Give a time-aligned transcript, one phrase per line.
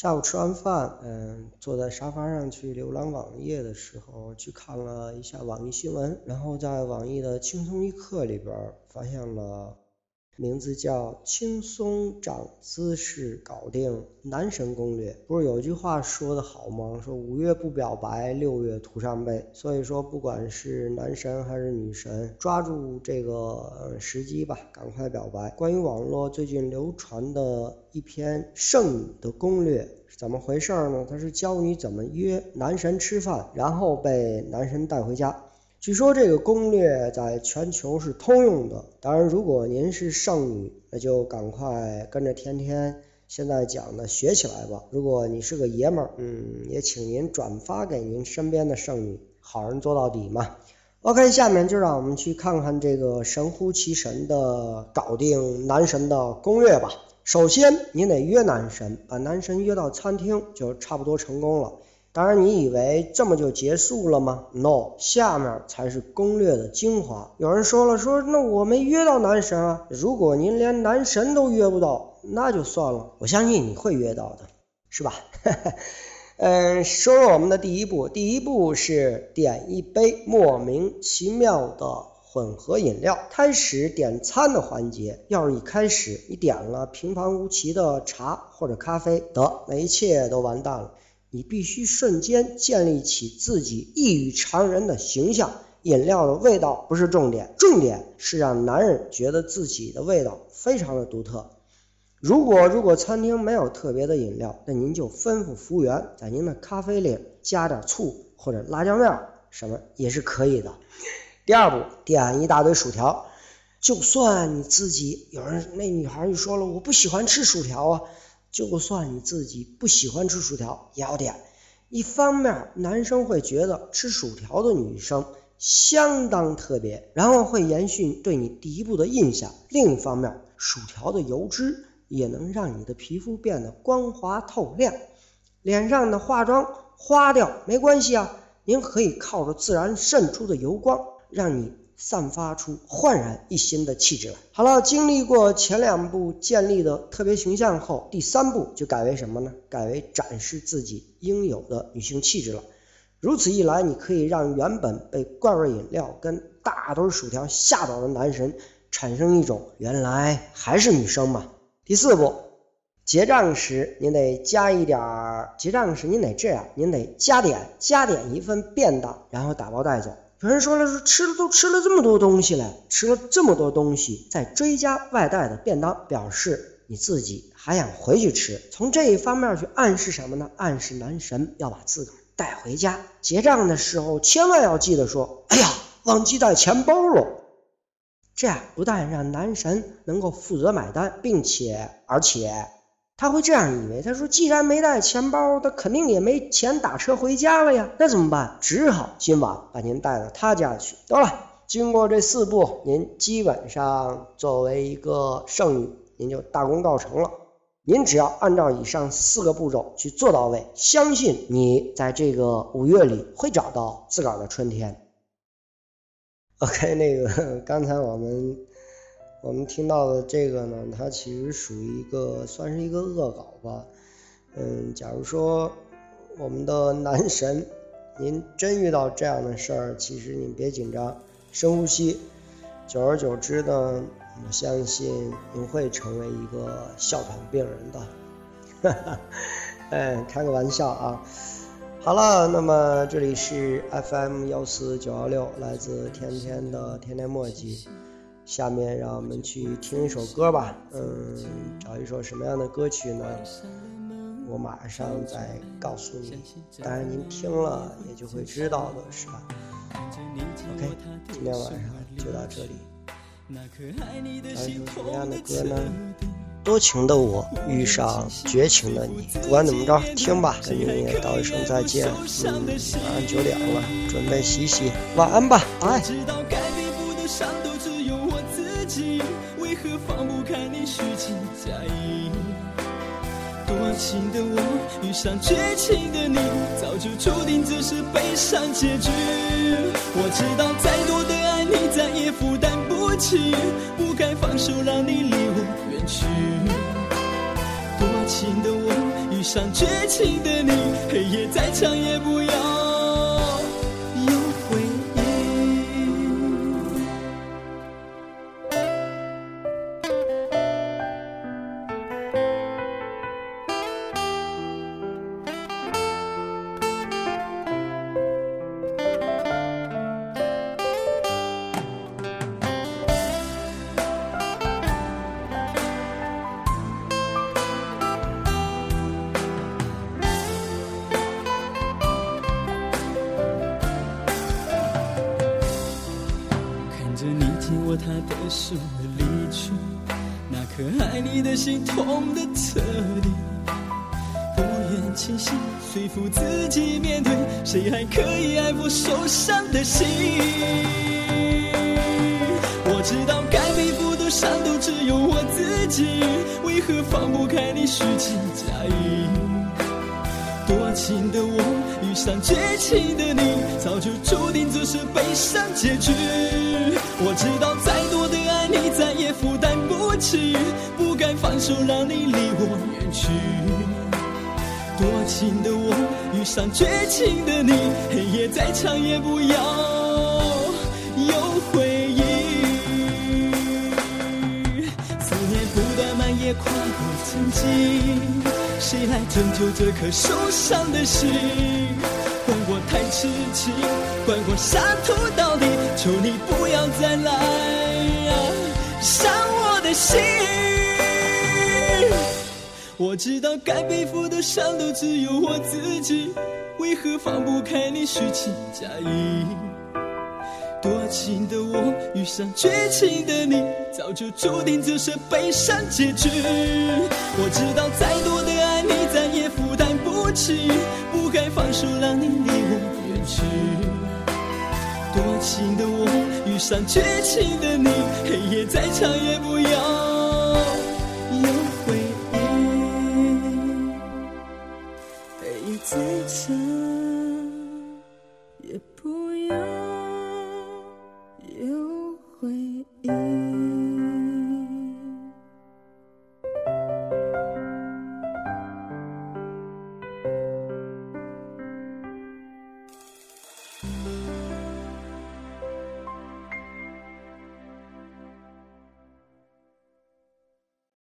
[0.00, 9.76] 下午吃完饭，嗯，坐在沙发上去浏览网页的时候，去看了一下网易新闻，然后在网易的轻松一刻里边发现了。
[10.40, 16.98] 名字叫轻松长姿势搞定男神攻略，不是有句话说的好吗？
[17.04, 19.44] 说五月不表白，六月徒伤悲。
[19.52, 25.50] 所以说，不管是男神还是女神，抓住这个时机吧，赶快表白。
[25.58, 31.06] 关于网络最近流传的一篇剩女的攻略怎么回事呢？
[31.06, 35.49] 它是教你怎么约男神吃饭，然后被男神带回家。
[35.80, 38.84] 据说这个攻略在全球是通用的。
[39.00, 44.84] 当然，如果您是剩女，那就赶快跟着天天现在讲的学起来吧。
[44.90, 50.56] 如果你是个爷们儿，嗯，也请您转发给您身边的剩女，好人做到底嘛。
[51.00, 56.90] OK，下面就让我们去看看这个神乎其神的搞定男神的攻略吧。
[57.24, 61.72] 首先，你得约男神，把男神约到餐厅，就差不多成功了。
[62.12, 67.30] 当然，你以为这么就结束了吗？No，下面才是攻略的精华。
[67.38, 69.86] 有人说了，说那我没约到男神啊。
[69.90, 73.12] 如果您连男神都约不到，那就算了。
[73.18, 74.48] 我相信你会约到的，
[74.88, 75.14] 是吧？
[76.36, 78.08] 嗯，说说我们的第一步。
[78.08, 81.86] 第一步是点一杯莫名其妙的
[82.24, 83.16] 混合饮料。
[83.30, 90.94] 开始点餐的环节，要是一开始你点了平凡无奇的茶或者咖啡，得，那一切都完蛋了。
[91.30, 95.52] 你必须瞬间建立起自己异于常人的形象。
[95.82, 101.52] 饮料的味道不是重点，重点是让男人觉得自己的味道非常的独特。
[102.18, 110.74] 如果如果餐厅没有特别的饮料，那您就吩咐服务员在您的咖啡里加点醋或者辣椒面，什么也是可以的。
[111.46, 113.24] 第二步，点一大堆薯条。
[113.80, 118.02] 就算你自己有人，那女孩就说了，我不喜欢吃薯条啊。
[118.50, 121.36] 就算你自己不喜欢吃薯条，也要点。
[121.88, 125.24] 一方面，男生会觉得吃薯条的女生
[125.58, 134.94] 相当特别，然后会延续对你第一步的印象；另一方面，薯条的油脂也能让你的皮肤变得光滑透亮，
[135.62, 141.72] 脸上的化妆花掉没关系啊，您可以靠着自然渗出的油光，让你。
[142.02, 144.34] 散发出焕然一新的气质来。
[144.52, 149.52] 好了，经历过前两步建立的特别形象后，第三步就改为什么呢？
[149.68, 152.62] 改为展示自己应有的女性气质了。
[153.20, 158.56] 如此一来，你可以让原本被怪味饮料跟大堆薯条吓倒的男神
[158.90, 161.52] 产生一种原来还是女生嘛。
[161.84, 162.32] 第四步，
[163.04, 165.54] 结账时您得加一点儿。
[165.58, 170.16] 结账时您得这样，您得加点加点一份便当，然后打包带走。
[170.42, 178.58] 有人说了，说吃了都吃了这么多东西了，吃了这么多东西，再追加外带的便当，表示你自己还想回去吃。
[178.70, 180.50] 从这一方面去暗示什么呢？
[180.56, 183.00] 暗示男神要把自个儿带回家。
[183.20, 185.70] 结账的时候千万要记得说：“哎呀，
[186.04, 187.26] 忘记带钱包了。”
[188.34, 192.66] 这样不但让男神能够负责买单，并且而且。
[193.20, 198.56] 他会这样以为，他说既然没带钱包，他肯定也没钱打车回家了呀，那怎么办？
[198.62, 200.96] 只好今晚把您带到他家去。
[201.06, 207.30] 得了，经过这四步，您基本上作为一个剩女，您就大功告成了。
[207.82, 214.98] 您只要按照以上四个步骤去做到位，相信你在这个五月里会找到自个儿的春天。
[216.60, 218.56] OK，那个刚才我们。
[219.42, 223.86] 我们听到的这个呢，它其实属于一个算是一个恶搞吧。
[224.54, 225.72] 嗯，假如说
[226.38, 227.66] 我们的男神，
[228.18, 232.18] 您真遇到这样的事儿，其实您别紧张，深呼吸，
[232.86, 234.04] 久而久之呢，
[234.46, 238.00] 我相信您会成为一个哮喘病人的。
[238.82, 239.20] 哈哈，
[239.90, 241.22] 哎，开个玩笑啊。
[242.00, 247.86] 好了，那么这里是 FM 幺四九幺六，来自天天的天天墨迹。
[248.50, 251.36] 下面让我们去听一首歌吧，嗯，
[251.78, 253.24] 找一首什么样的歌曲呢？
[254.48, 256.36] 我马上再告诉你，
[256.82, 259.40] 当然您听了也就会知道的，是吧
[259.94, 260.88] ？OK，
[261.32, 261.80] 今天晚上
[262.18, 262.70] 就到这里。
[264.52, 265.80] 找一首什么样的歌呢？
[266.64, 272.08] 多情的我遇上绝情的你，不管怎么着，听吧，跟你也道一声再见。
[272.08, 276.02] 嗯，晚上九点了，准备洗洗，晚安吧，拜。
[279.58, 282.28] 为何放不开你虚情假意？
[283.68, 284.60] 多情的我
[285.00, 286.36] 遇上绝情的你，
[286.80, 289.08] 早就注定这是悲伤结局。
[290.12, 293.54] 我知道再多的爱你再也负担不起，
[293.96, 296.26] 不该放手让你离我远去。
[298.00, 298.90] 多情的我。
[299.32, 300.72] 遇上绝情的你，
[301.08, 302.69] 黑夜再长也不要。
[337.90, 338.76] 我他的手
[339.18, 339.72] 离去，
[340.48, 342.78] 那颗爱你的心痛的彻
[343.20, 343.28] 底，
[344.54, 345.52] 不愿清醒，
[345.92, 347.32] 说服自己面对，
[347.64, 350.06] 谁还可以爱我受伤的心？
[352.84, 356.06] 我知道该背负的伤都只有我自己，
[356.62, 359.26] 为何放不开你虚情假意？
[360.68, 361.58] 多情的我
[362.04, 363.40] 遇上绝情的你，
[363.80, 366.12] 早就注定这是悲伤结局。
[367.22, 370.56] 我知道再多的爱你再也负担不起。
[370.96, 372.62] 不该放手，让你离我
[372.92, 373.28] 远去。
[374.98, 375.94] 多情的我
[376.34, 377.72] 遇上绝情的你，
[378.10, 379.56] 黑夜再长也不要
[381.16, 381.32] 有
[381.72, 382.20] 回忆。
[385.20, 387.62] 思念不断蔓延跨过曾经，
[388.78, 391.28] 谁来拯救这颗受伤的心？
[392.44, 393.72] 怪我太痴情，
[394.26, 395.64] 怪我伤透到底，
[395.96, 396.69] 求你不要
[397.00, 397.32] 再来
[399.00, 400.20] 伤我的心。
[402.98, 406.30] 我知道该背负的伤都只有我自己，
[406.78, 409.46] 为何放不开你虚情假意？
[410.82, 416.28] 多情的我遇上绝情的你，早就注定这是悲伤结局。
[416.28, 420.70] 我知道再多的爱你再也负担不起，
[421.10, 423.40] 不该放手让你离我远去。
[425.12, 426.06] 多情的我
[426.60, 427.88] 上绝情的你，
[428.22, 430.89] 黑夜再长也不要。